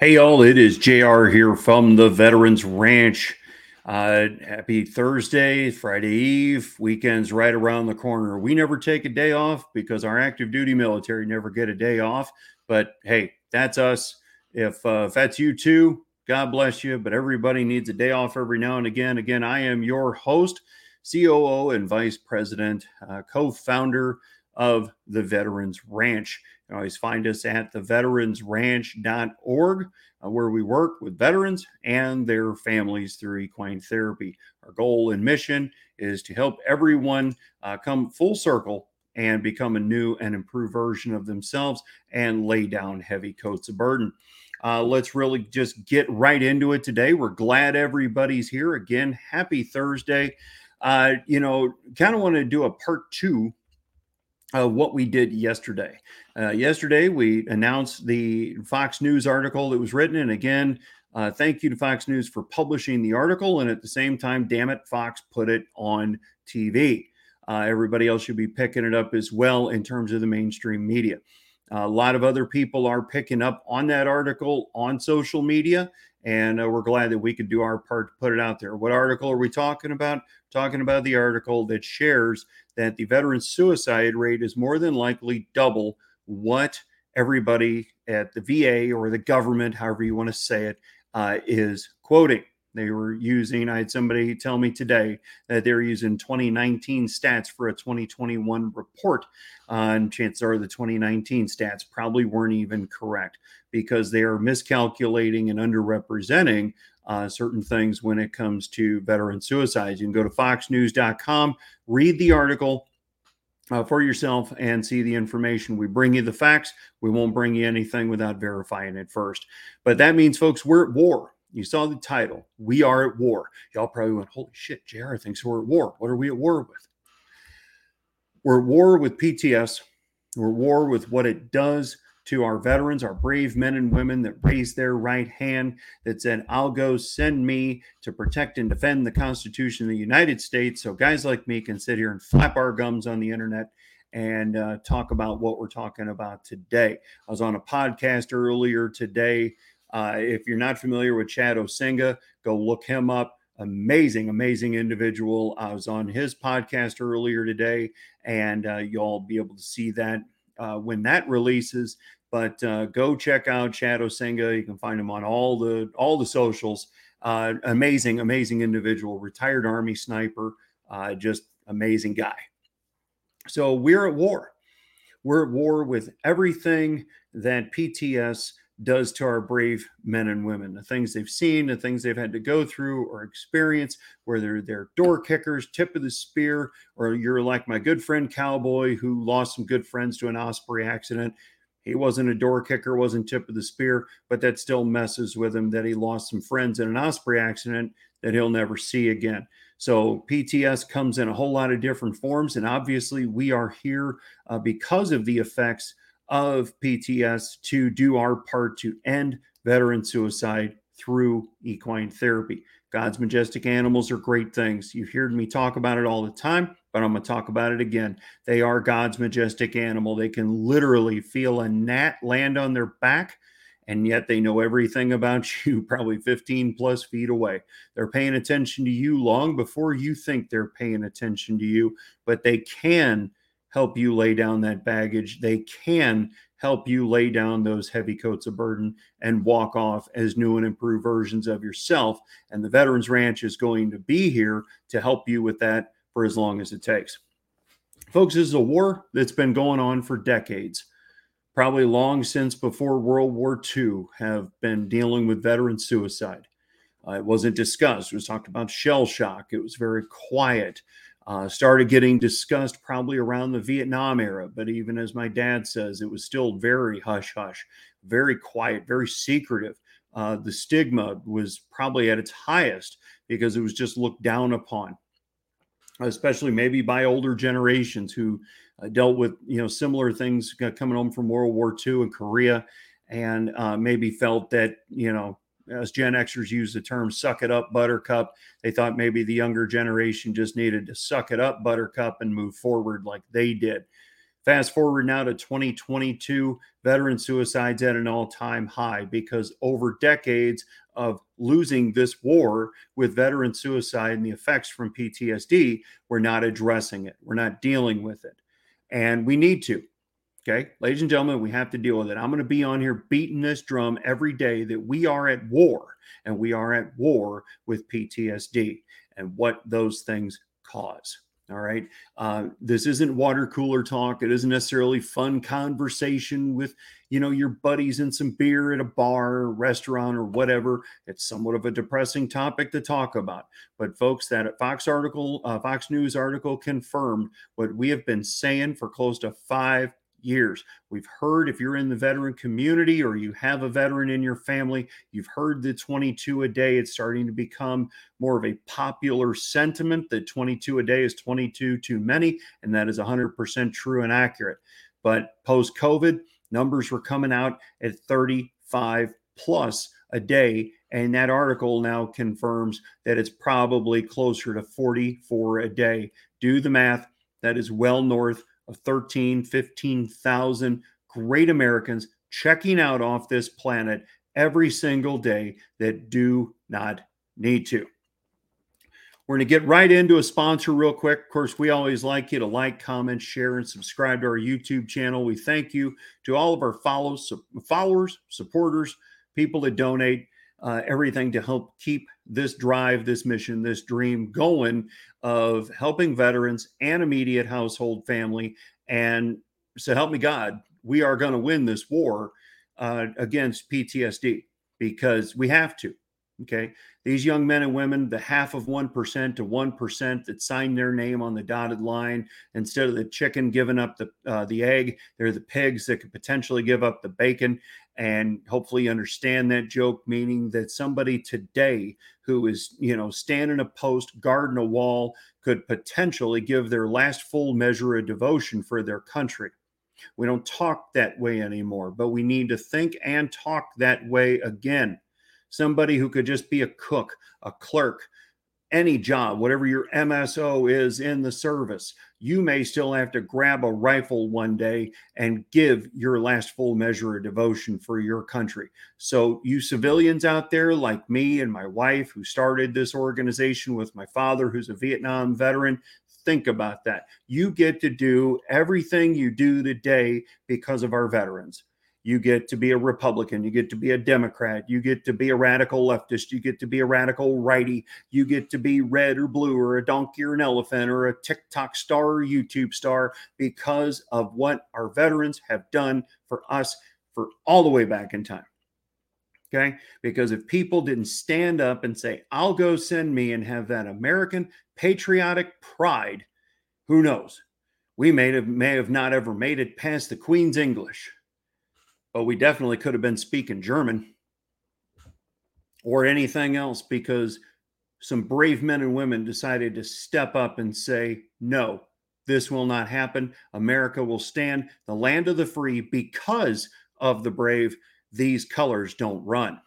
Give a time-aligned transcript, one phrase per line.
[0.00, 3.36] Hey, y'all, it is JR here from the Veterans Ranch.
[3.84, 6.74] Uh, happy Thursday, Friday Eve.
[6.80, 8.38] Weekend's right around the corner.
[8.38, 12.00] We never take a day off because our active duty military never get a day
[12.00, 12.32] off.
[12.66, 14.16] But hey, that's us.
[14.54, 16.98] If, uh, if that's you too, God bless you.
[16.98, 19.18] But everybody needs a day off every now and again.
[19.18, 20.62] Again, I am your host,
[21.12, 24.16] COO, and Vice President, uh, co founder
[24.54, 26.40] of the Veterans Ranch.
[26.70, 29.88] You always find us at theveteransranch.org,
[30.22, 34.38] uh, where we work with veterans and their families through equine therapy.
[34.64, 39.80] Our goal and mission is to help everyone uh, come full circle and become a
[39.80, 44.12] new and improved version of themselves and lay down heavy coats of burden.
[44.62, 47.14] Uh, let's really just get right into it today.
[47.14, 48.74] We're glad everybody's here.
[48.74, 50.36] Again, happy Thursday.
[50.80, 53.52] Uh, you know, kind of want to do a part two
[54.54, 55.98] uh, what we did yesterday.
[56.38, 60.16] Uh, yesterday, we announced the Fox News article that was written.
[60.16, 60.78] And again,
[61.14, 63.60] uh, thank you to Fox News for publishing the article.
[63.60, 67.06] And at the same time, damn it, Fox put it on TV.
[67.48, 70.86] Uh, everybody else should be picking it up as well in terms of the mainstream
[70.86, 71.18] media.
[71.72, 75.90] a lot of other people are picking up on that article on social media.
[76.24, 78.76] And uh, we're glad that we could do our part to put it out there.
[78.76, 80.22] What article are we talking about?
[80.52, 82.44] Talking about the article that shares
[82.80, 86.80] that the veteran suicide rate is more than likely double what
[87.14, 90.80] everybody at the VA or the government, however you want to say it,
[91.12, 92.42] uh, is quoting.
[92.72, 97.68] They were using, I had somebody tell me today that they're using 2019 stats for
[97.68, 99.26] a 2021 report.
[99.68, 103.36] Uh, and chances are the 2019 stats probably weren't even correct
[103.72, 106.72] because they are miscalculating and underrepresenting
[107.06, 110.00] uh, certain things when it comes to veteran suicides.
[110.00, 111.54] You can go to foxnews.com,
[111.86, 112.86] read the article,
[113.70, 115.76] uh, for yourself and see the information.
[115.76, 116.72] We bring you the facts.
[117.00, 119.46] We won't bring you anything without verifying it first.
[119.84, 121.34] But that means, folks, we're at war.
[121.52, 122.46] You saw the title.
[122.58, 123.48] We are at war.
[123.74, 125.94] Y'all probably went, holy shit, JR thinks we're at war.
[125.98, 126.88] What are we at war with?
[128.44, 129.80] We're at war with PTS.
[130.36, 131.96] We're at war with what it does
[132.30, 136.44] to our veterans, our brave men and women that raised their right hand, that said,
[136.48, 140.82] I'll go send me to protect and defend the Constitution of the United States.
[140.82, 143.70] So guys like me can sit here and flap our gums on the internet
[144.12, 146.98] and uh, talk about what we're talking about today.
[147.28, 149.54] I was on a podcast earlier today
[149.92, 153.36] uh, if you're not familiar with Chad Osenga, go look him up.
[153.58, 155.54] Amazing, amazing individual.
[155.58, 157.90] I was on his podcast earlier today,
[158.24, 160.20] and uh, you'll be able to see that
[160.58, 161.96] uh, when that releases.
[162.30, 164.56] But uh, go check out Chad Osenga.
[164.56, 166.88] You can find him on all the all the socials.
[167.22, 170.54] Uh, amazing, amazing individual, retired Army sniper,
[170.90, 172.36] uh, just amazing guy.
[173.46, 174.52] So we're at war.
[175.22, 177.04] We're at war with everything
[177.34, 178.52] that PTS
[178.82, 182.32] does to our brave men and women, the things they've seen, the things they've had
[182.32, 187.42] to go through or experience, whether they're door kickers, tip of the spear, or you're
[187.42, 191.34] like my good friend Cowboy who lost some good friends to an Osprey accident.
[191.84, 195.56] He wasn't a door kicker, wasn't tip of the spear, but that still messes with
[195.56, 197.92] him that he lost some friends in an Osprey accident
[198.22, 199.46] that he'll never see again.
[199.78, 204.16] So PTS comes in a whole lot of different forms, and obviously we are here
[204.48, 205.94] uh, because of the effects
[206.28, 212.62] of PTS to do our part to end veteran suicide through equine therapy.
[212.92, 214.94] God's majestic animals are great things.
[214.94, 217.72] You've heard me talk about it all the time, but I'm going to talk about
[217.72, 218.18] it again.
[218.46, 220.16] They are God's majestic animal.
[220.16, 223.38] They can literally feel a gnat land on their back,
[223.86, 227.60] and yet they know everything about you, probably 15 plus feet away.
[227.94, 231.96] They're paying attention to you long before you think they're paying attention to you,
[232.26, 233.30] but they can
[233.70, 235.40] help you lay down that baggage.
[235.40, 240.36] They can help you lay down those heavy coats of burden and walk off as
[240.36, 242.20] new and improved versions of yourself.
[242.50, 246.24] And the Veterans Ranch is going to be here to help you with that for
[246.24, 247.18] as long as it takes.
[248.10, 250.84] Folks, this is a war that's been going on for decades.
[251.54, 256.46] Probably long since before World War II, have been dealing with veteran suicide.
[257.06, 258.12] Uh, it wasn't discussed.
[258.12, 259.48] It was talked about shell shock.
[259.52, 260.80] It was very quiet
[261.30, 264.48] uh, started getting discussed probably around the Vietnam era.
[264.48, 267.64] But even as my dad says, it was still very hush hush,
[268.04, 269.76] very quiet, very secretive.
[270.12, 272.98] Uh, the stigma was probably at its highest
[273.28, 274.96] because it was just looked down upon,
[276.00, 278.40] especially maybe by older generations who
[278.82, 282.64] uh, dealt with you know similar things coming home from World War II and Korea,
[283.08, 285.38] and uh, maybe felt that you know
[285.70, 288.34] as Gen Xers use the term suck it up, buttercup.
[288.62, 292.54] They thought maybe the younger generation just needed to suck it up, buttercup, and move
[292.56, 293.84] forward like they did.
[294.44, 300.64] Fast forward now to 2022, veteran suicides at an all time high because over decades
[300.94, 307.06] of losing this war with veteran suicide and the effects from PTSD, we're not addressing
[307.06, 307.16] it.
[307.22, 308.40] We're not dealing with it.
[308.90, 309.82] And we need to.
[310.48, 312.16] Okay, ladies and gentlemen, we have to deal with it.
[312.16, 315.46] I'm going to be on here beating this drum every day that we are at
[315.50, 318.82] war and we are at war with PTSD
[319.18, 321.18] and what those things cause.
[321.50, 321.88] All right.
[322.16, 324.22] Uh, this isn't water cooler talk.
[324.22, 326.76] It isn't necessarily fun conversation with,
[327.08, 330.82] you know, your buddies and some beer at a bar or restaurant or whatever.
[331.08, 333.46] It's somewhat of a depressing topic to talk about.
[333.78, 338.76] But folks, that Fox article, uh, Fox News article confirmed what we have been saying
[338.76, 339.92] for close to five
[340.24, 340.64] years.
[340.90, 344.36] We've heard if you're in the veteran community or you have a veteran in your
[344.36, 346.78] family, you've heard the 22 a day.
[346.78, 347.88] It's starting to become
[348.18, 352.88] more of a popular sentiment that 22 a day is 22 too many, and that
[352.88, 354.58] is 100% true and accurate.
[355.02, 356.20] But post COVID,
[356.50, 360.72] numbers were coming out at 35 plus a day.
[360.92, 366.12] And that article now confirms that it's probably closer to 44 a day.
[366.40, 367.06] Do the math.
[367.42, 374.04] That is well north of 13, 15,000 great Americans checking out off this planet
[374.36, 377.02] every single day that do not
[377.36, 377.84] need to.
[379.26, 381.20] We're going to get right into a sponsor real quick.
[381.20, 384.88] Of course, we always like you to like, comment, share, and subscribe to our YouTube
[384.88, 385.24] channel.
[385.24, 385.94] We thank you
[386.24, 387.32] to all of our follows,
[387.64, 388.96] followers, supporters,
[389.36, 390.26] people that donate
[390.62, 394.88] uh, everything to help keep this drive, this mission, this dream going
[395.22, 398.54] of helping veterans and immediate household family.
[398.88, 399.38] And
[399.78, 402.32] so help me God, we are going to win this war
[402.78, 404.44] uh, against PTSD
[404.78, 405.94] because we have to.
[406.42, 406.72] Okay.
[407.04, 411.20] These young men and women, the half of 1% to 1% that sign their name
[411.20, 415.32] on the dotted line, instead of the chicken giving up the, uh, the egg, they're
[415.32, 417.60] the pigs that could potentially give up the bacon.
[417.96, 423.64] And hopefully understand that joke, meaning that somebody today who is, you know, standing a
[423.64, 429.00] post, guarding a wall, could potentially give their last full measure of devotion for their
[429.00, 429.50] country.
[430.16, 434.40] We don't talk that way anymore, but we need to think and talk that way
[434.40, 434.98] again
[435.50, 438.08] somebody who could just be a cook, a clerk,
[438.72, 443.64] any job, whatever your MSO is in the service, you may still have to grab
[443.64, 448.68] a rifle one day and give your last full measure of devotion for your country.
[448.98, 453.94] So, you civilians out there, like me and my wife, who started this organization with
[453.96, 455.80] my father, who's a Vietnam veteran,
[456.24, 457.06] think about that.
[457.26, 461.64] You get to do everything you do today because of our veterans.
[462.02, 463.44] You get to be a Republican.
[463.44, 464.64] You get to be a Democrat.
[464.68, 466.32] You get to be a radical leftist.
[466.32, 467.84] You get to be a radical righty.
[468.10, 471.20] You get to be red or blue or a donkey or an elephant or a
[471.20, 476.74] TikTok star or YouTube star because of what our veterans have done for us
[477.14, 478.46] for all the way back in time.
[479.52, 479.76] Okay.
[480.00, 483.86] Because if people didn't stand up and say, I'll go send me and have that
[483.86, 486.24] American patriotic pride,
[486.88, 487.42] who knows?
[487.96, 491.12] We may have, may have not ever made it past the Queen's English
[492.12, 494.14] but we definitely could have been speaking German
[495.84, 497.38] or anything else because
[498.00, 501.82] some brave men and women decided to step up and say, no,
[502.26, 503.34] this will not happen.
[503.54, 506.68] America will stand the land of the free because
[507.00, 507.76] of the brave.
[508.12, 509.60] These colors don't run.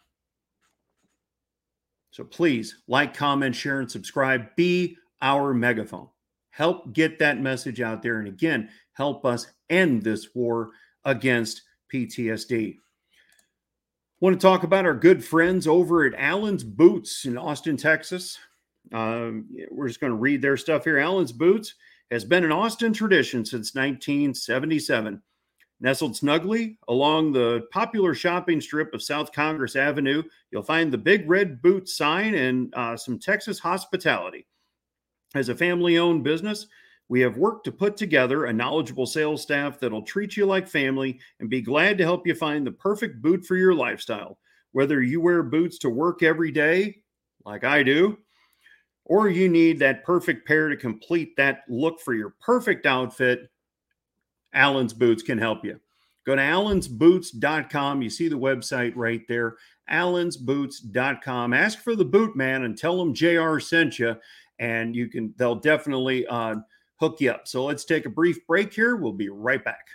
[2.10, 4.54] So please like, comment, share, and subscribe.
[4.56, 6.08] Be our megaphone.
[6.50, 8.18] Help get that message out there.
[8.20, 10.70] And again, help us end this war
[11.04, 11.62] against
[11.94, 12.78] PTSD.
[14.20, 18.38] Want to talk about our good friends over at Allen's Boots in Austin, Texas.
[18.92, 20.98] Um, we're just going to read their stuff here.
[20.98, 21.74] Allen's Boots
[22.10, 25.22] has been an Austin tradition since 1977.
[25.80, 31.28] Nestled snugly along the popular shopping strip of South Congress Avenue, you'll find the Big
[31.28, 34.46] Red Boot sign and uh, some Texas hospitality.
[35.34, 36.66] As a family owned business,
[37.14, 41.20] we have worked to put together a knowledgeable sales staff that'll treat you like family
[41.38, 44.36] and be glad to help you find the perfect boot for your lifestyle.
[44.72, 46.96] Whether you wear boots to work every day,
[47.44, 48.18] like I do,
[49.04, 53.48] or you need that perfect pair to complete that look for your perfect outfit,
[54.52, 55.78] Allen's Boots can help you.
[56.26, 58.02] Go to allensboots.com.
[58.02, 59.54] You see the website right there,
[59.88, 61.52] allensboots.com.
[61.52, 64.16] Ask for the boot man and tell them JR sent you,
[64.58, 66.56] and you can, they'll definitely, uh,
[67.00, 67.46] hook you up.
[67.48, 68.96] So let's take a brief break here.
[68.96, 69.86] We'll be right back.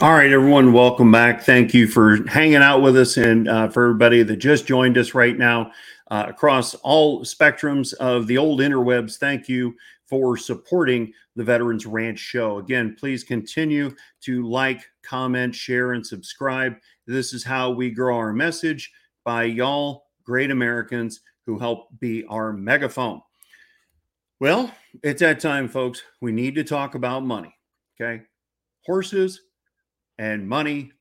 [0.00, 1.42] All right, everyone, welcome back.
[1.42, 5.12] Thank you for hanging out with us and uh, for everybody that just joined us
[5.12, 5.72] right now
[6.08, 9.16] uh, across all spectrums of the old interwebs.
[9.16, 9.74] Thank you
[10.06, 12.58] for supporting the Veterans Ranch Show.
[12.58, 16.76] Again, please continue to like, comment, share, and subscribe.
[17.08, 18.92] This is how we grow our message
[19.24, 23.20] by y'all, great Americans who help be our megaphone.
[24.38, 26.02] Well, it's that time, folks.
[26.20, 27.52] We need to talk about money.
[28.00, 28.22] Okay.
[28.86, 29.40] Horses
[30.18, 30.92] and money,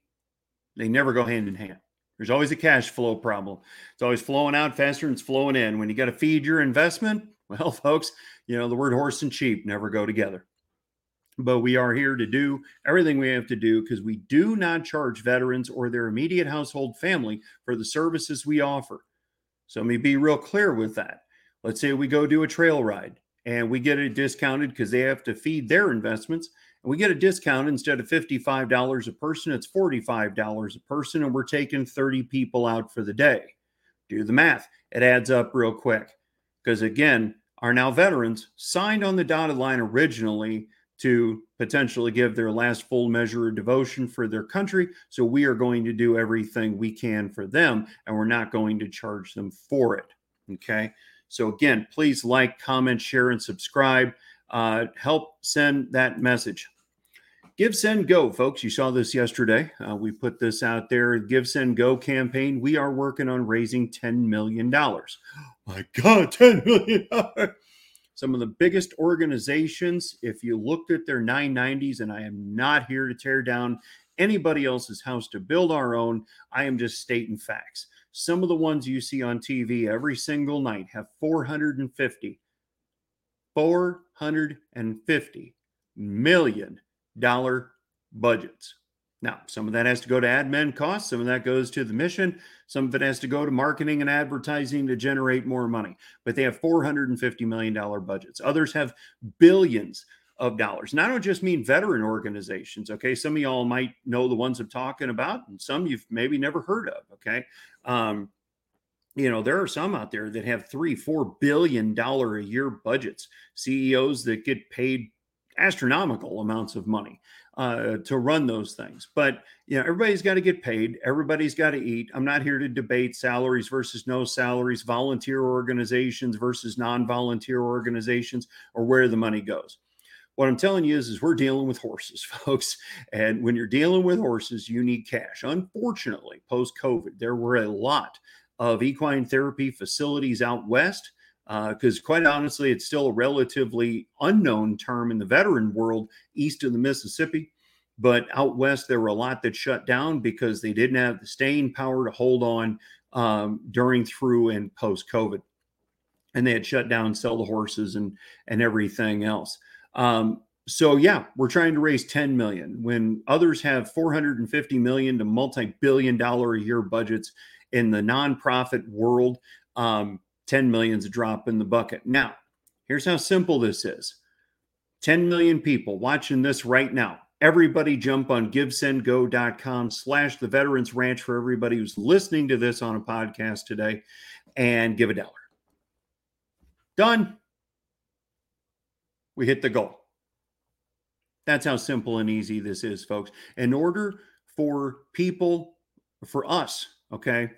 [0.76, 1.78] they never go hand in hand.
[2.18, 3.60] There's always a cash flow problem.
[3.94, 5.78] It's always flowing out faster than it's flowing in.
[5.78, 8.12] When you got to feed your investment, well, folks,
[8.48, 10.46] you know, the word horse and sheep never go together.
[11.40, 14.86] But we are here to do everything we have to do because we do not
[14.86, 19.06] charge veterans or their immediate household family for the services we offer.
[19.68, 21.22] So let me be real clear with that.
[21.64, 25.02] Let's say we go do a trail ride and we get it discounted because they
[25.02, 26.50] have to feed their investments
[26.88, 31.44] we get a discount instead of $55 a person, it's $45 a person, and we're
[31.44, 33.42] taking 30 people out for the day.
[34.08, 36.12] Do the math, it adds up real quick.
[36.64, 40.68] Because again, our now veterans signed on the dotted line originally
[41.00, 44.88] to potentially give their last full measure of devotion for their country.
[45.10, 48.80] So we are going to do everything we can for them, and we're not going
[48.80, 50.14] to charge them for it.
[50.54, 50.94] Okay.
[51.28, 54.14] So again, please like, comment, share, and subscribe.
[54.50, 56.70] Uh, help send that message.
[57.58, 58.64] Give, Send, Go, folks.
[58.64, 59.72] You saw this yesterday.
[59.84, 61.18] Uh, we put this out there.
[61.18, 62.62] Give, Send, Go campaign.
[62.62, 64.70] We are working on raising $10 million.
[64.70, 65.94] my God,
[66.32, 67.08] $10 million.
[68.14, 72.86] Some of the biggest organizations, if you looked at their 990s, and I am not
[72.86, 73.80] here to tear down
[74.20, 77.88] anybody else's house to build our own, I am just stating facts.
[78.12, 82.40] Some of the ones you see on TV every single night have 450,
[83.56, 85.56] 450
[85.96, 86.80] million
[87.20, 88.76] budgets.
[89.22, 91.84] Now, some of that has to go to admin costs, some of that goes to
[91.84, 95.68] the mission, some of it has to go to marketing and advertising to generate more
[95.68, 95.98] money.
[96.24, 97.74] But they have $450 million
[98.06, 98.42] budgets.
[98.44, 98.94] Others have
[99.40, 100.06] billions
[100.38, 100.94] of dollars.
[100.94, 102.92] And I don't just mean veteran organizations.
[102.92, 103.16] Okay.
[103.16, 106.62] Some of y'all might know the ones I'm talking about, and some you've maybe never
[106.62, 107.04] heard of.
[107.14, 107.44] Okay.
[107.86, 108.30] Um,
[109.16, 112.70] you know there are some out there that have three four billion dollar a year
[112.70, 115.10] budgets ceos that get paid
[115.58, 117.20] astronomical amounts of money
[117.58, 119.10] uh, to run those things.
[119.16, 121.00] But you know, everybody's got to get paid.
[121.04, 122.10] Everybody's got to eat.
[122.14, 128.86] I'm not here to debate salaries versus no salaries, volunteer organizations versus non-volunteer organizations, or
[128.86, 129.80] where the money goes.
[130.36, 132.78] What I'm telling you is, is we're dealing with horses, folks.
[133.12, 135.44] And when you're dealing with horses, you need cash.
[135.44, 138.20] Unfortunately, post COVID, there were a lot
[138.60, 141.12] of equine therapy facilities out west
[141.48, 146.64] because uh, quite honestly, it's still a relatively unknown term in the veteran world east
[146.64, 147.52] of the Mississippi.
[148.00, 151.26] But out west, there were a lot that shut down because they didn't have the
[151.26, 152.80] staying power to hold on
[153.14, 155.42] um, during, through, and post COVID.
[156.36, 158.16] And they had shut down, sell the horses, and
[158.48, 159.58] and everything else.
[159.96, 165.24] Um, so yeah, we're trying to raise 10 million when others have 450 million to
[165.24, 167.32] multi-billion dollar a year budgets
[167.72, 169.38] in the nonprofit world.
[169.78, 172.06] Um, 10 million is a drop in the bucket.
[172.06, 172.36] Now,
[172.88, 174.16] here's how simple this is
[175.04, 177.20] 10 million people watching this right now.
[177.40, 182.96] Everybody jump on givesendgo.com slash the veterans ranch for everybody who's listening to this on
[182.96, 184.02] a podcast today
[184.56, 185.32] and give a dollar.
[186.96, 187.38] Done.
[189.36, 190.00] We hit the goal.
[191.46, 193.32] That's how simple and easy this is, folks.
[193.56, 194.16] In order
[194.56, 195.76] for people,
[196.26, 197.52] for us, okay,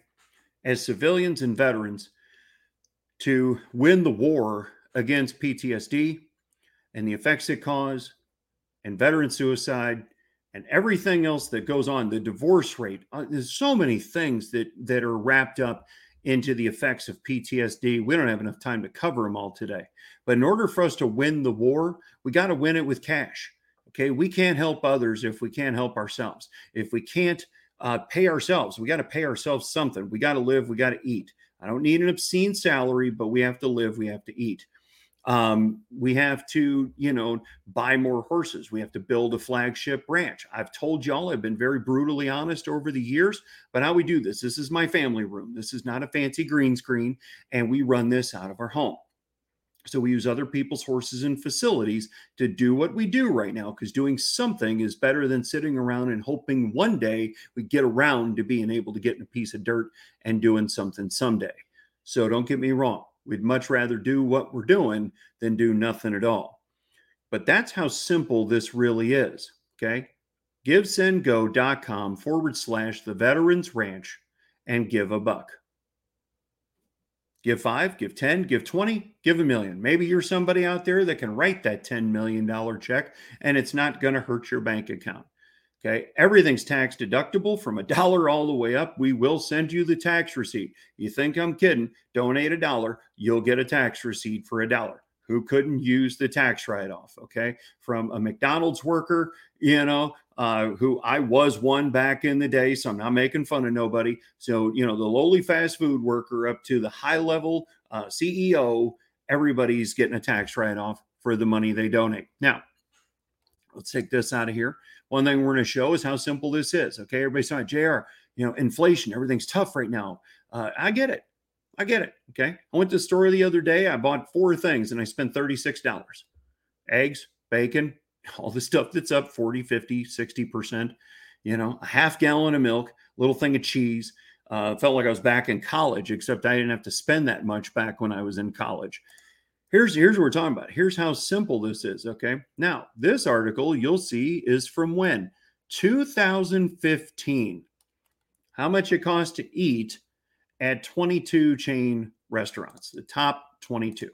[0.66, 2.10] as civilians and veterans,
[3.20, 6.20] to win the war against PTSD
[6.94, 8.16] and the effects it cause
[8.84, 10.04] and veteran suicide
[10.54, 12.10] and everything else that goes on.
[12.10, 15.86] The divorce rate uh, there's so many things that that are wrapped up
[16.26, 19.84] into the effects of PTSD we don't have enough time to cover them all today.
[20.26, 23.02] But in order for us to win the war we got to win it with
[23.02, 23.52] cash
[23.90, 24.12] okay?
[24.12, 26.50] We can't help others if we can't help ourselves.
[26.74, 27.44] If we can't
[27.82, 30.10] uh, pay ourselves we got to pay ourselves something.
[30.10, 33.28] We got to live we got to eat I don't need an obscene salary, but
[33.28, 34.66] we have to live, we have to eat.
[35.26, 38.72] Um, we have to, you know, buy more horses.
[38.72, 40.48] We have to build a flagship ranch.
[40.52, 43.42] I've told y'all, I've been very brutally honest over the years,
[43.74, 45.54] but how we do this this is my family room.
[45.54, 47.18] This is not a fancy green screen,
[47.52, 48.96] and we run this out of our home.
[49.86, 53.72] So we use other people's horses and facilities to do what we do right now
[53.72, 58.36] because doing something is better than sitting around and hoping one day we get around
[58.38, 59.90] to being able to get in a piece of dirt
[60.26, 61.54] and doing something someday.
[62.04, 63.06] So don't get me wrong.
[63.26, 66.62] We'd much rather do what we're doing than do nothing at all.
[67.32, 69.52] But that's how simple this really is.
[69.82, 70.10] Okay.
[70.66, 74.20] givesendgo.com forward slash the veterans ranch
[74.68, 75.52] and give a buck.
[77.42, 79.82] Give five, give 10, give 20, give a million.
[79.82, 84.02] Maybe you're somebody out there that can write that $10 million check and it's not
[84.02, 85.26] going to hurt your bank account.
[85.86, 86.08] Okay.
[86.18, 89.00] Everything's tax deductible from a dollar all the way up.
[89.00, 90.74] We will send you the tax receipt.
[90.98, 91.92] You think I'm kidding?
[92.14, 96.28] Donate a dollar, you'll get a tax receipt for a dollar who couldn't use the
[96.28, 97.14] tax write off.
[97.22, 97.56] Okay.
[97.80, 102.74] From a McDonald's worker, you know, uh, who I was one back in the day.
[102.74, 104.18] So I'm not making fun of nobody.
[104.38, 108.94] So, you know, the lowly fast food worker up to the high level uh, CEO,
[109.28, 112.28] everybody's getting a tax write off for the money they donate.
[112.40, 112.64] Now,
[113.74, 114.78] let's take this out of here.
[115.10, 117.00] One thing we're going to show is how simple this is.
[117.00, 117.18] Okay.
[117.18, 118.00] Everybody's saying, JR,
[118.38, 120.22] you know, inflation, everything's tough right now.
[120.54, 121.24] Uh, I get it.
[121.78, 122.14] I get it.
[122.30, 122.56] Okay.
[122.74, 123.88] I went to the store the other day.
[123.88, 126.06] I bought four things and I spent $36
[126.90, 127.94] eggs, bacon,
[128.38, 130.96] all the stuff that's up 40, 50, 60%,
[131.44, 134.14] you know, a half gallon of milk, little thing of cheese.
[134.50, 137.46] Uh, felt like I was back in college, except I didn't have to spend that
[137.46, 139.00] much back when I was in college.
[139.72, 140.72] Here's here's what we're talking about.
[140.72, 142.08] Here's how simple this is.
[142.08, 142.38] Okay.
[142.58, 145.30] Now, this article you'll see is from when?
[145.70, 147.64] 2015.
[148.54, 150.00] How much it costs to eat
[150.60, 154.10] at 22 chain restaurants, the top 22.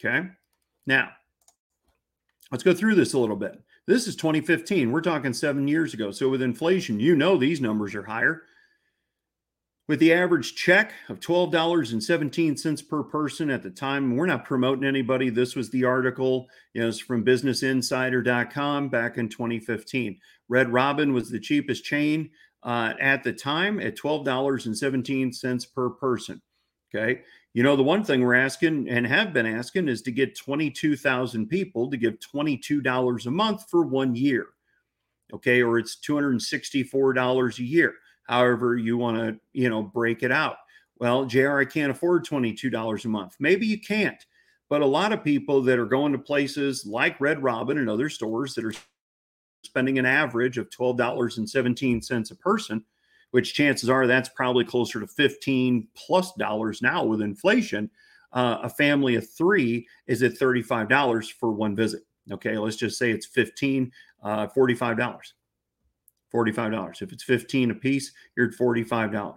[0.00, 0.28] Okay.
[0.86, 1.10] Now,
[2.50, 3.60] let's go through this a little bit.
[3.86, 4.90] This is 2015.
[4.90, 6.10] We're talking seven years ago.
[6.10, 8.42] So, with inflation, you know these numbers are higher.
[9.88, 15.30] With the average check of $12.17 per person at the time, we're not promoting anybody.
[15.30, 20.18] This was the article, you know, it's from businessinsider.com back in 2015.
[20.48, 22.30] Red Robin was the cheapest chain
[22.64, 26.42] uh, at the time at $12.17 per person.
[26.92, 27.22] Okay.
[27.56, 31.46] You know, the one thing we're asking and have been asking is to get 22,000
[31.46, 34.48] people to give $22 a month for one year.
[35.32, 35.62] Okay.
[35.62, 37.94] Or it's $264 a year.
[38.24, 40.56] However, you want to, you know, break it out.
[40.98, 43.36] Well, JR, I can't afford $22 a month.
[43.40, 44.22] Maybe you can't.
[44.68, 48.10] But a lot of people that are going to places like Red Robin and other
[48.10, 48.74] stores that are
[49.64, 52.84] spending an average of $12.17 a person,
[53.30, 57.90] which chances are that's probably closer to 15 plus dollars now with inflation.
[58.32, 62.02] Uh, a family of three is at $35 for one visit.
[62.32, 63.90] Okay, let's just say it's 15,
[64.22, 65.18] uh, $45.
[66.34, 67.02] $45.
[67.02, 69.36] If it's 15 a piece, you're at $45.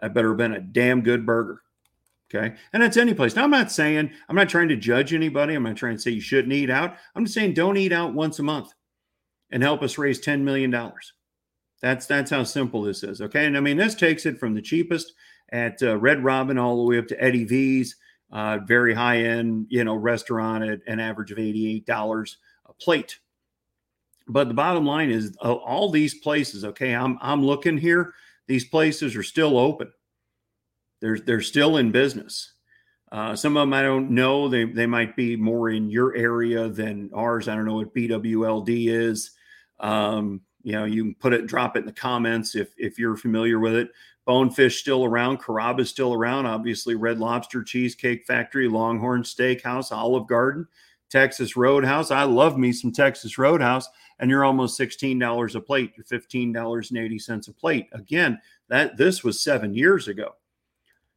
[0.00, 1.62] That better have been a damn good burger.
[2.34, 2.54] Okay.
[2.72, 3.36] And that's any place.
[3.36, 5.54] Now, I'm not saying, I'm not trying to judge anybody.
[5.54, 6.96] I'm not trying to say you shouldn't eat out.
[7.14, 8.72] I'm just saying don't eat out once a month
[9.50, 10.74] and help us raise $10 million.
[11.82, 13.20] That's that's how simple this is.
[13.20, 13.44] Okay.
[13.44, 15.12] And I mean, this takes it from the cheapest
[15.50, 17.96] at uh, Red Robin all the way up to Eddie V's,
[18.30, 23.18] uh, very high end, you know, restaurant at an average of $88 a plate.
[24.28, 28.14] But the bottom line is uh, all these places, okay, I'm, I'm looking here,
[28.46, 29.92] these places are still open.
[31.00, 32.54] They're, they're still in business.
[33.10, 34.48] Uh, some of them I don't know.
[34.48, 37.48] They, they might be more in your area than ours.
[37.48, 39.32] I don't know what BWLD is.
[39.80, 43.16] Um, you know, you can put it, drop it in the comments if if you're
[43.16, 43.90] familiar with it.
[44.24, 46.46] Bonefish still around, Carrabba's still around.
[46.46, 50.68] Obviously, Red Lobster Cheesecake Factory, Longhorn Steakhouse, Olive Garden,
[51.10, 52.12] Texas Roadhouse.
[52.12, 53.88] I love me some Texas Roadhouse,
[54.20, 55.92] and you're almost sixteen dollars a plate.
[55.96, 57.88] You're fifteen dollars and eighty cents a plate.
[57.92, 60.36] Again, that this was seven years ago.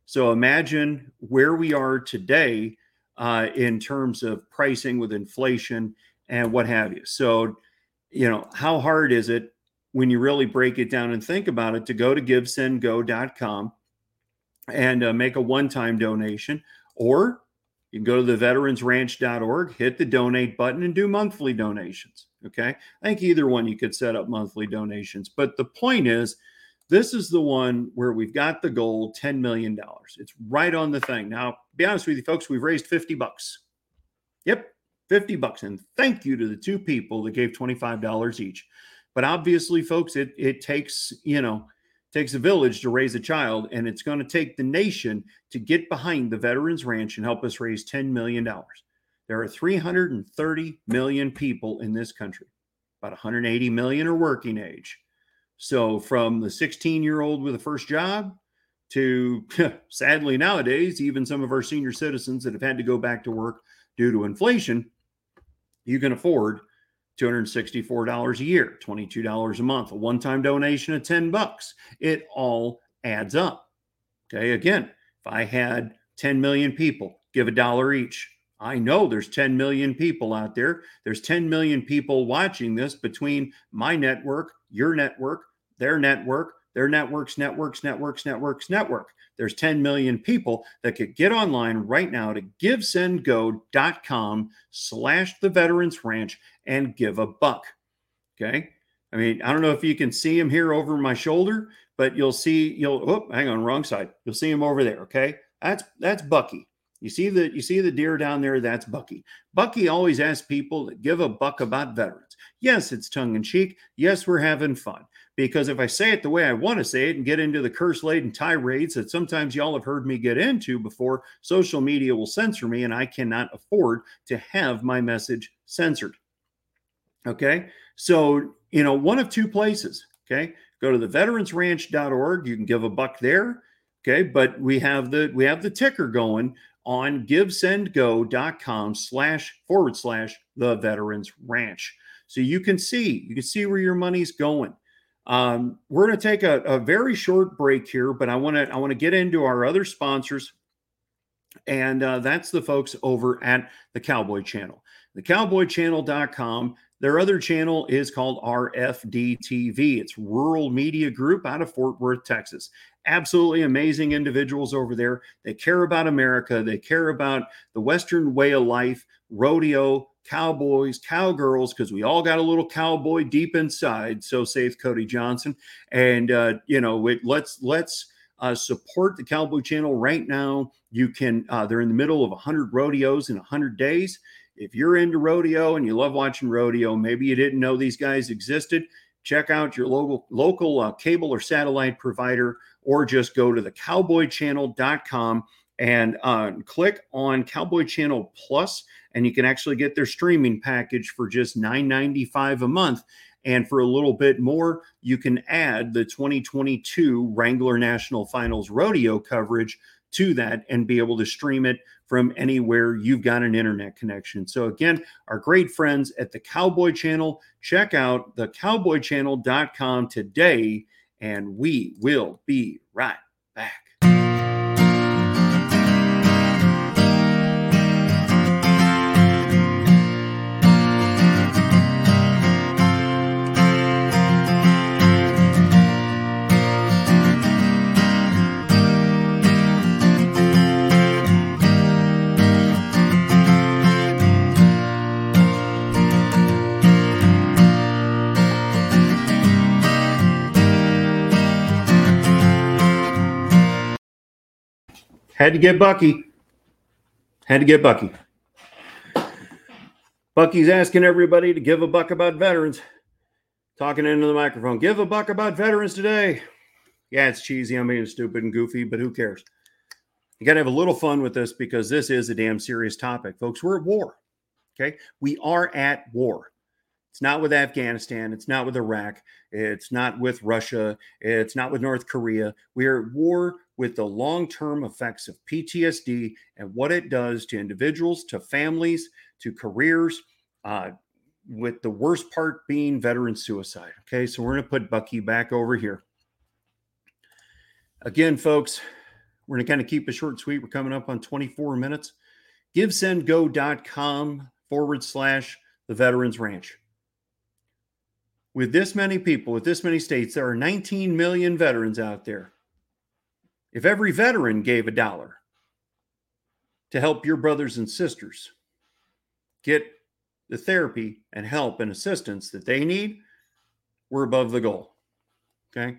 [0.07, 2.77] So imagine where we are today
[3.17, 5.95] uh, in terms of pricing with inflation
[6.27, 7.05] and what have you.
[7.05, 7.57] So
[8.15, 9.53] you know, how hard is it
[9.91, 13.73] when you really break it down and think about it to go to givesendgo.com
[14.71, 16.63] and uh, make a one time donation,
[16.95, 17.41] or
[17.91, 22.27] you can go to the veteransranch.org, hit the donate button, and do monthly donations.
[22.45, 22.75] Okay.
[23.01, 25.27] I think either one you could set up monthly donations.
[25.27, 26.37] But the point is,
[26.89, 29.77] this is the one where we've got the goal $10 million.
[30.17, 31.29] It's right on the thing.
[31.29, 33.59] Now, be honest with you, folks, we've raised 50 bucks.
[34.45, 34.67] Yep,
[35.09, 35.63] 50 bucks.
[35.63, 38.67] And thank you to the two people that gave $25 each.
[39.13, 41.67] But obviously, folks, it it takes, you know,
[42.13, 45.59] takes a village to raise a child, and it's going to take the nation to
[45.59, 48.47] get behind the Veterans Ranch and help us raise $10 million.
[49.27, 52.47] There are 330 million people in this country.
[53.01, 54.97] About 180 million are working age.
[55.57, 58.35] So from the 16 year old with a first job
[58.91, 59.45] to
[59.89, 63.31] sadly nowadays, even some of our senior citizens that have had to go back to
[63.31, 63.61] work
[63.97, 64.89] due to inflation,
[65.85, 66.59] you can afford
[67.19, 71.73] $264 a year, $22 a month, a one-time donation of 10 bucks.
[71.99, 73.69] It all adds up.
[74.33, 79.29] Okay, again, if I had 10 million people give a dollar each, I know there's
[79.29, 80.81] 10 million people out there.
[81.03, 85.43] There's 10 million people watching this between my network, your network,
[85.77, 89.07] their network, their networks, networks, networks, networks, network.
[89.37, 96.03] There's 10 million people that could get online right now to givesendgo.com slash the veterans
[96.03, 97.65] ranch and give a buck.
[98.39, 98.69] Okay.
[99.13, 102.15] I mean, I don't know if you can see him here over my shoulder, but
[102.15, 104.09] you'll see, you'll, oh, hang on, wrong side.
[104.25, 104.99] You'll see him over there.
[105.01, 105.35] Okay.
[105.61, 106.67] That's, that's Bucky.
[107.01, 108.59] You see the you see the deer down there?
[108.59, 109.23] That's Bucky.
[109.53, 112.35] Bucky always asks people to give a buck about veterans.
[112.61, 113.77] Yes, it's tongue in cheek.
[113.95, 115.05] Yes, we're having fun.
[115.35, 117.61] Because if I say it the way I want to say it and get into
[117.61, 122.15] the curse laden tirades that sometimes y'all have heard me get into before, social media
[122.15, 126.15] will censor me and I cannot afford to have my message censored.
[127.27, 127.67] Okay.
[127.97, 130.05] So, you know, one of two places.
[130.29, 130.53] Okay.
[130.81, 132.47] Go to the veteransranch.org.
[132.47, 133.63] You can give a buck there.
[134.07, 134.23] Okay.
[134.23, 140.75] But we have the we have the ticker going on givesendgo.com slash forward slash the
[140.75, 141.95] veterans ranch.
[142.27, 144.73] So you can see, you can see where your money's going.
[145.27, 148.69] Um, we're going to take a, a, very short break here, but I want to
[148.71, 150.53] I want to get into our other sponsors,
[151.65, 154.83] and uh, that's the folks over at the Cowboy Channel,
[155.15, 156.75] the CowboyChannel.com.
[157.01, 159.99] Their other channel is called RFD-TV.
[159.99, 162.69] It's Rural Media Group out of Fort Worth, Texas
[163.05, 165.21] absolutely amazing individuals over there.
[165.43, 171.73] They care about America, they care about the Western way of life, rodeo, cowboys, cowgirls,
[171.73, 174.23] because we all got a little cowboy deep inside.
[174.23, 175.55] So saith Cody Johnson.
[175.91, 178.07] And uh, you know, it, let's let's
[178.39, 180.71] uh, support the Cowboy Channel right now.
[180.91, 181.45] You can.
[181.49, 184.19] Uh, they're in the middle of 100 rodeos in 100 days.
[184.57, 188.29] If you're into rodeo and you love watching rodeo, maybe you didn't know these guys
[188.29, 188.85] existed.
[189.23, 193.71] Check out your local local uh, cable or satellite provider or just go to the
[193.71, 195.43] cowboychannel.com
[195.79, 198.83] and uh, click on Cowboy Channel Plus,
[199.13, 203.03] and you can actually get their streaming package for just $9.95 a month.
[203.43, 209.19] And for a little bit more, you can add the 2022 Wrangler National Finals Rodeo
[209.19, 209.77] coverage
[210.11, 214.47] to that and be able to stream it from anywhere you've got an internet connection.
[214.47, 220.85] So, again, our great friends at the Cowboy Channel, check out the cowboychannel.com today
[221.19, 223.15] and we will be right
[223.55, 223.84] back.
[255.35, 256.23] Had to get Bucky.
[257.45, 258.09] Had to get Bucky.
[260.33, 262.81] Bucky's asking everybody to give a buck about veterans.
[263.77, 264.79] Talking into the microphone.
[264.79, 266.41] Give a buck about veterans today.
[267.11, 267.75] Yeah, it's cheesy.
[267.75, 269.43] I'm being stupid and goofy, but who cares?
[270.39, 272.95] You got to have a little fun with this because this is a damn serious
[272.95, 273.61] topic, folks.
[273.61, 274.15] We're at war.
[274.79, 274.97] Okay.
[275.19, 276.51] We are at war.
[277.11, 278.31] It's not with Afghanistan.
[278.31, 279.21] It's not with Iraq.
[279.51, 280.97] It's not with Russia.
[281.19, 282.55] It's not with North Korea.
[282.73, 287.45] We are at war with the long term effects of PTSD and what it does
[287.47, 289.09] to individuals, to families,
[289.39, 290.21] to careers,
[290.63, 290.91] uh,
[291.47, 293.91] with the worst part being veteran suicide.
[294.01, 296.03] Okay, so we're going to put Bucky back over here.
[298.01, 298.81] Again, folks,
[299.47, 300.61] we're going to kind of keep it short and sweet.
[300.61, 302.13] We're coming up on 24 minutes.
[302.75, 305.57] GiveSendGo.com forward slash
[305.87, 306.77] the Veterans Ranch.
[308.53, 312.53] With this many people, with this many states, there are 19 million veterans out there.
[313.75, 315.35] If every veteran gave a dollar
[316.91, 318.53] to help your brothers and sisters
[319.63, 319.85] get
[320.47, 323.19] the therapy and help and assistance that they need,
[324.09, 324.95] we're above the goal.
[325.75, 325.97] Okay.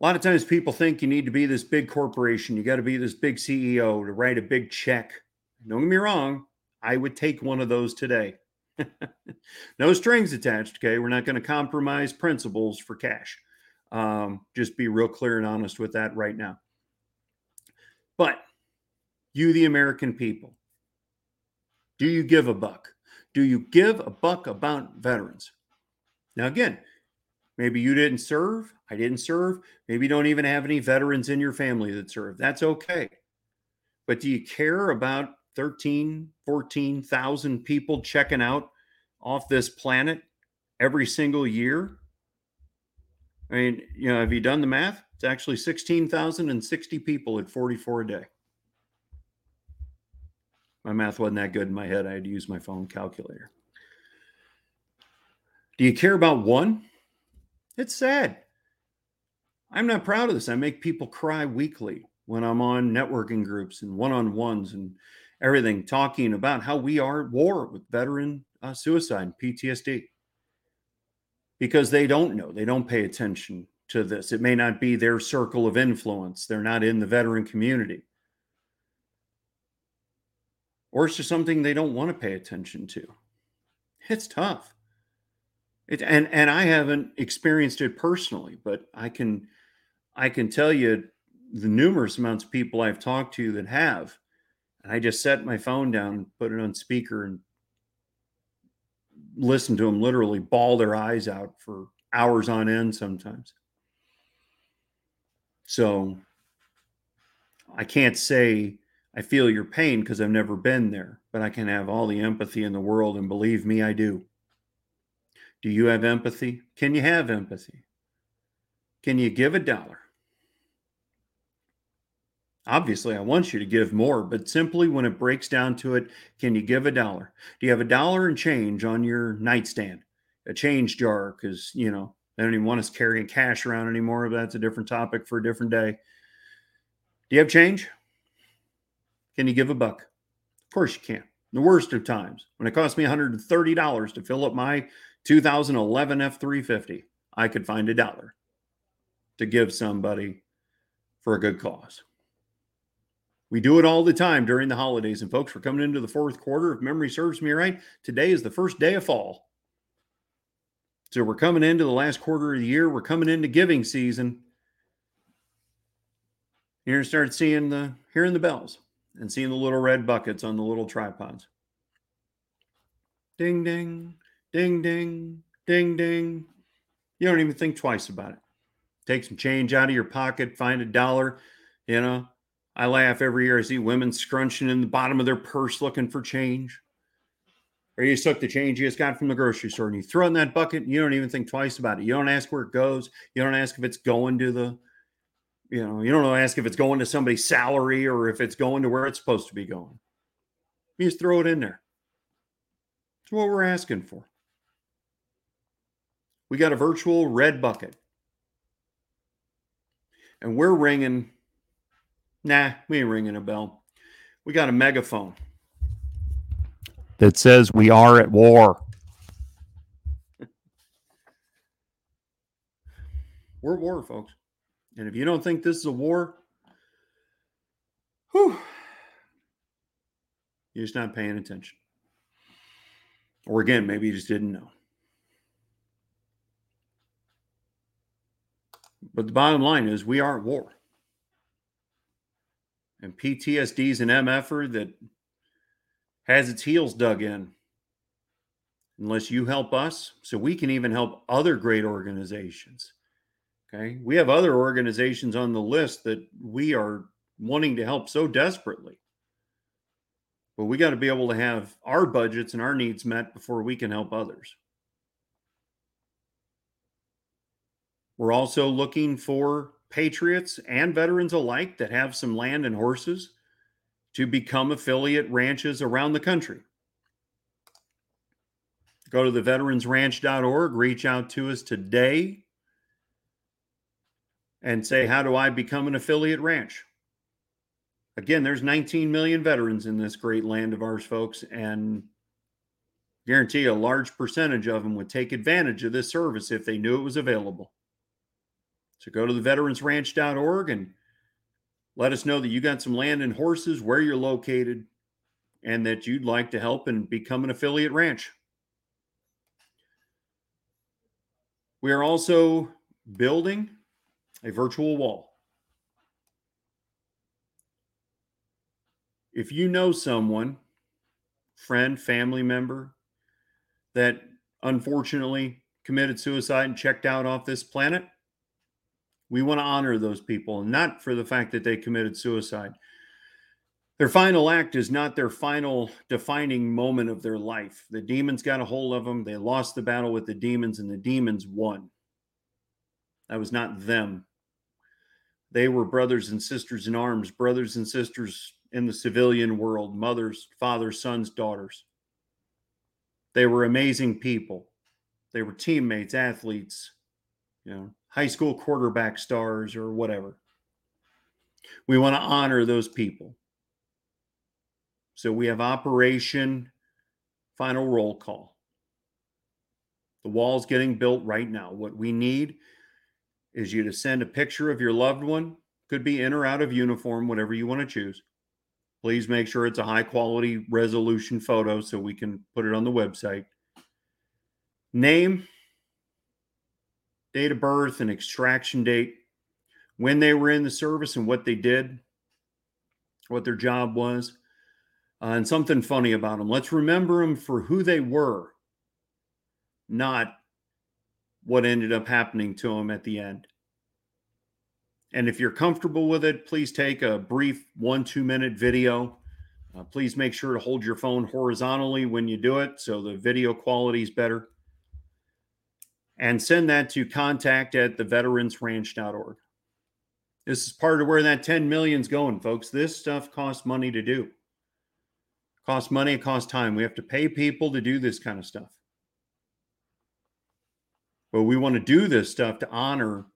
[0.00, 2.76] A lot of times people think you need to be this big corporation, you got
[2.76, 5.12] to be this big CEO to write a big check.
[5.66, 6.46] Don't get me wrong,
[6.82, 8.36] I would take one of those today.
[9.78, 10.78] no strings attached.
[10.78, 10.98] Okay.
[10.98, 13.36] We're not going to compromise principles for cash.
[13.90, 16.58] Um, just be real clear and honest with that right now.
[18.16, 18.42] But
[19.32, 20.54] you, the American people,
[21.98, 22.88] do you give a buck?
[23.34, 25.52] Do you give a buck about veterans?
[26.36, 26.78] Now, again,
[27.56, 28.72] maybe you didn't serve.
[28.90, 29.58] I didn't serve.
[29.88, 32.38] Maybe you don't even have any veterans in your family that serve.
[32.38, 33.08] That's okay.
[34.06, 38.70] But do you care about 13, 14,000 people checking out
[39.20, 40.22] off this planet
[40.80, 41.98] every single year
[43.50, 45.02] I mean, you know, have you done the math?
[45.14, 48.24] It's actually 16,060 people at 44 a day.
[50.84, 52.06] My math wasn't that good in my head.
[52.06, 53.50] I had to use my phone calculator.
[55.76, 56.82] Do you care about one?
[57.76, 58.38] It's sad.
[59.70, 60.48] I'm not proud of this.
[60.48, 64.92] I make people cry weekly when I'm on networking groups and one on ones and
[65.42, 70.04] everything, talking about how we are at war with veteran uh, suicide and PTSD
[71.58, 74.32] because they don't know, they don't pay attention to this.
[74.32, 78.02] It may not be their circle of influence, they're not in the veteran community.
[80.92, 83.06] Or it's just something they don't want to pay attention to.
[84.08, 84.74] It's tough.
[85.86, 89.48] It, and and I haven't experienced it personally, but I can
[90.14, 91.04] I can tell you
[91.52, 94.16] the numerous amounts of people I've talked to that have.
[94.82, 97.40] And I just set my phone down, put it on speaker, and
[99.38, 103.54] listen to them literally bawl their eyes out for hours on end sometimes.
[105.66, 106.18] So
[107.76, 108.78] I can't say
[109.16, 112.20] I feel your pain because I've never been there, but I can have all the
[112.20, 113.16] empathy in the world.
[113.16, 114.24] And believe me, I do.
[115.62, 116.62] Do you have empathy?
[116.76, 117.84] Can you have empathy?
[119.02, 119.98] Can you give a dollar?
[122.68, 126.08] Obviously, I want you to give more, but simply when it breaks down to it,
[126.38, 127.32] can you give a dollar?
[127.58, 130.02] Do you have a dollar and change on your nightstand?
[130.46, 134.28] A change jar, because, you know, they don't even want us carrying cash around anymore.
[134.28, 135.92] That's a different topic for a different day.
[137.30, 137.88] Do you have change?
[139.34, 140.02] Can you give a buck?
[140.02, 141.24] Of course you can.
[141.54, 144.86] The worst of times, when it cost me $130 to fill up my
[145.24, 147.04] 2011 F 350,
[147.34, 148.34] I could find a dollar
[149.38, 150.42] to give somebody
[151.22, 152.02] for a good cause.
[153.50, 155.22] We do it all the time during the holidays.
[155.22, 156.72] And folks, we're coming into the fourth quarter.
[156.72, 159.48] If memory serves me right, today is the first day of fall.
[161.10, 162.90] So we're coming into the last quarter of the year.
[162.90, 164.40] We're coming into giving season.
[166.84, 168.78] You're going to start seeing the hearing the bells
[169.18, 171.46] and seeing the little red buckets on the little tripods.
[173.38, 174.14] Ding ding,
[174.52, 176.44] ding ding, ding ding.
[177.18, 178.38] You don't even think twice about it.
[179.06, 181.38] Take some change out of your pocket, find a dollar.
[181.86, 182.28] You know,
[182.78, 183.58] I laugh every year.
[183.58, 186.80] I see women scrunching in the bottom of their purse looking for change.
[187.96, 190.24] Or you took the change you just got from the grocery store and you throw
[190.24, 192.04] it in that bucket and you don't even think twice about it.
[192.04, 193.10] You don't ask where it goes.
[193.34, 194.78] You don't ask if it's going to the,
[195.68, 198.84] you know, you don't ask if it's going to somebody's salary or if it's going
[198.84, 199.98] to where it's supposed to be going.
[200.96, 201.80] You just throw it in there.
[203.24, 204.28] That's what we're asking for.
[206.48, 207.96] We got a virtual red bucket.
[210.40, 211.30] And we're ringing.
[212.48, 213.82] Nah, we ain't ringing a bell.
[214.46, 215.34] We got a megaphone
[217.18, 218.82] that says we are at war.
[223.60, 224.32] We're at war, folks.
[224.96, 226.36] And if you don't think this is a war,
[228.32, 228.56] whew,
[230.72, 231.76] you're just not paying attention.
[233.46, 234.70] Or again, maybe you just didn't know.
[239.12, 240.77] But the bottom line is we are at war.
[243.00, 244.92] And PTSD is an MFer that
[246.24, 247.52] has its heels dug in.
[248.98, 252.92] Unless you help us, so we can even help other great organizations.
[253.72, 253.98] Okay.
[254.02, 257.04] We have other organizations on the list that we are
[257.38, 258.94] wanting to help so desperately.
[260.56, 263.62] But we got to be able to have our budgets and our needs met before
[263.62, 264.56] we can help others.
[268.16, 273.30] We're also looking for patriots and veterans alike that have some land and horses
[274.14, 276.60] to become affiliate ranches around the country.
[279.10, 282.44] Go to the veteransranch.org, reach out to us today,
[284.60, 286.84] and say, How do I become an affiliate ranch?
[288.16, 292.02] Again, there's 19 million veterans in this great land of ours, folks, and
[293.26, 296.98] guarantee a large percentage of them would take advantage of this service if they knew
[296.98, 297.70] it was available.
[298.98, 300.92] So go to the veteransranch.org and
[301.96, 304.84] let us know that you got some land and horses, where you're located,
[305.64, 308.32] and that you'd like to help and become an affiliate ranch.
[311.80, 312.68] We are also
[313.16, 313.70] building
[314.44, 315.32] a virtual wall.
[319.32, 320.56] If you know someone,
[321.54, 322.94] friend, family member,
[323.94, 324.22] that
[324.62, 328.04] unfortunately committed suicide and checked out off this planet,
[329.30, 332.72] we want to honor those people, not for the fact that they committed suicide.
[333.98, 337.84] Their final act is not their final defining moment of their life.
[337.90, 339.24] The demons got a hold of them.
[339.24, 341.90] They lost the battle with the demons, and the demons won.
[343.28, 344.24] That was not them.
[345.50, 350.48] They were brothers and sisters in arms, brothers and sisters in the civilian world mothers,
[350.60, 351.84] fathers, sons, daughters.
[353.34, 354.68] They were amazing people.
[355.32, 356.92] They were teammates, athletes,
[357.68, 360.38] you know, high school quarterback stars or whatever.
[361.86, 363.36] We want to honor those people.
[365.14, 366.72] So we have Operation
[367.58, 368.56] Final Roll Call.
[370.24, 371.70] The wall's getting built right now.
[371.70, 372.54] What we need
[373.52, 375.56] is you to send a picture of your loved one,
[375.90, 378.22] could be in or out of uniform, whatever you want to choose.
[379.02, 382.84] Please make sure it's a high quality resolution photo so we can put it on
[382.84, 383.44] the website.
[384.94, 385.46] Name,
[387.34, 389.14] date of birth, and extraction date,
[389.96, 391.98] when they were in the service and what they did,
[393.28, 394.38] what their job was,
[395.20, 396.48] uh, and something funny about them.
[396.48, 398.52] Let's remember them for who they were,
[399.88, 400.34] not
[401.44, 403.46] what ended up happening to them at the end.
[405.12, 409.18] And if you're comfortable with it, please take a brief one, two minute video.
[409.76, 413.16] Uh, please make sure to hold your phone horizontally when you do it so the
[413.16, 414.48] video quality is better.
[416.18, 419.36] And send that to contact at theveteransranch.org.
[420.46, 422.70] This is part of where that 10 million is going, folks.
[422.70, 424.30] This stuff costs money to do.
[425.66, 426.74] Costs money, it costs time.
[426.74, 428.70] We have to pay people to do this kind of stuff.
[431.32, 433.26] But we want to do this stuff to honor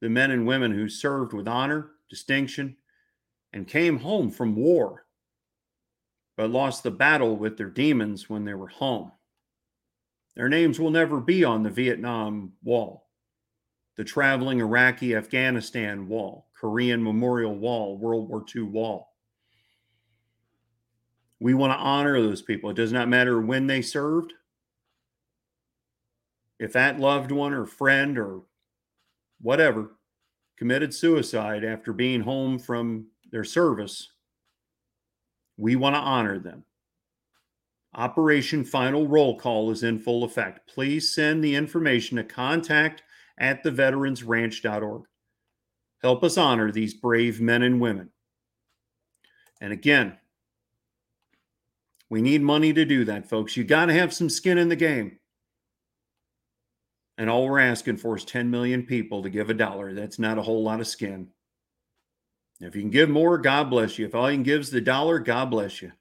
[0.00, 2.76] the men and women who served with honor, distinction,
[3.52, 5.06] and came home from war,
[6.36, 9.12] but lost the battle with their demons when they were home.
[10.36, 13.08] Their names will never be on the Vietnam Wall,
[13.96, 19.14] the traveling Iraqi Afghanistan Wall, Korean Memorial Wall, World War II Wall.
[21.40, 22.70] We want to honor those people.
[22.70, 24.34] It does not matter when they served.
[26.58, 28.42] If that loved one or friend or
[29.40, 29.92] whatever,
[30.58, 34.12] committed suicide after being home from their service,
[35.56, 36.64] we want to honor them.
[37.96, 40.68] Operation Final Roll Call is in full effect.
[40.68, 43.02] Please send the information to contact
[43.38, 45.02] at theveteransranch.org.
[46.02, 48.10] Help us honor these brave men and women.
[49.62, 50.18] And again,
[52.10, 53.56] we need money to do that, folks.
[53.56, 55.18] You got to have some skin in the game.
[57.16, 59.94] And all we're asking for is 10 million people to give a dollar.
[59.94, 61.28] That's not a whole lot of skin.
[62.60, 64.04] If you can give more, God bless you.
[64.04, 65.92] If all you can give is the dollar, God bless you.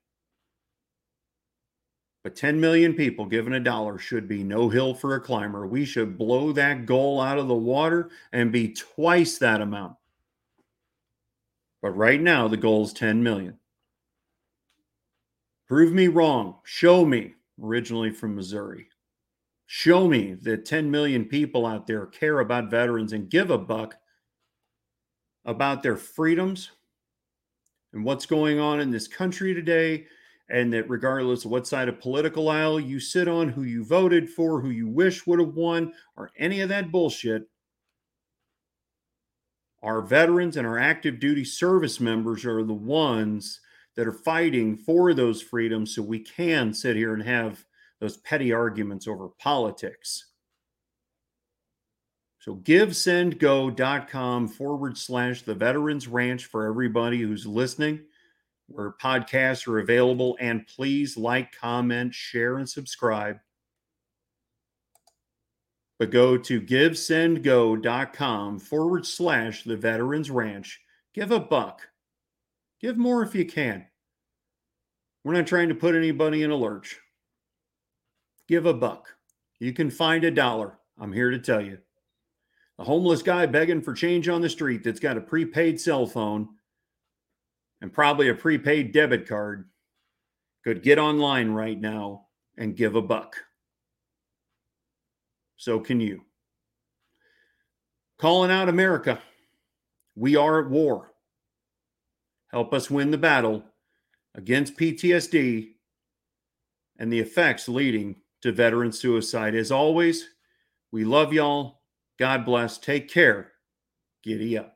[2.25, 5.67] But 10 million people given a dollar should be no hill for a climber.
[5.67, 9.97] We should blow that goal out of the water and be twice that amount.
[11.83, 13.59] But right now, the goal is 10 million.
[15.67, 16.55] Prove me wrong.
[16.63, 17.35] Show me.
[17.61, 18.87] Originally from Missouri.
[19.67, 23.97] Show me that 10 million people out there care about veterans and give a buck
[25.45, 26.71] about their freedoms
[27.93, 30.07] and what's going on in this country today.
[30.49, 34.29] And that regardless of what side of political aisle you sit on, who you voted
[34.29, 37.49] for, who you wish would have won, or any of that bullshit,
[39.81, 43.59] our veterans and our active duty service members are the ones
[43.95, 47.63] that are fighting for those freedoms so we can sit here and have
[47.99, 50.31] those petty arguments over politics.
[52.39, 58.01] So givesendgo.com forward slash the Veterans Ranch for everybody who's listening,
[58.67, 60.37] where podcasts are available.
[60.39, 63.37] And please like, comment, share, and subscribe.
[65.97, 70.81] But go to givesendgo.com forward slash the Veterans Ranch.
[71.13, 71.87] Give a buck.
[72.81, 73.85] Give more if you can.
[75.23, 76.99] We're not trying to put anybody in a lurch
[78.47, 79.15] give a buck.
[79.59, 80.77] You can find a dollar.
[80.99, 81.79] I'm here to tell you.
[82.77, 86.49] A homeless guy begging for change on the street that's got a prepaid cell phone
[87.85, 89.69] and probably a prepaid debit card
[90.63, 92.25] could get online right now
[92.57, 93.35] and give a buck.
[95.57, 96.21] So can you.
[98.17, 99.21] Calling out America.
[100.15, 101.13] We are at war.
[102.47, 103.63] Help us win the battle
[104.33, 105.73] against PTSD
[106.97, 109.53] and the effects leading to veteran suicide.
[109.53, 110.27] As always,
[110.91, 111.81] we love y'all.
[112.17, 112.79] God bless.
[112.79, 113.51] Take care.
[114.23, 114.74] Giddy up.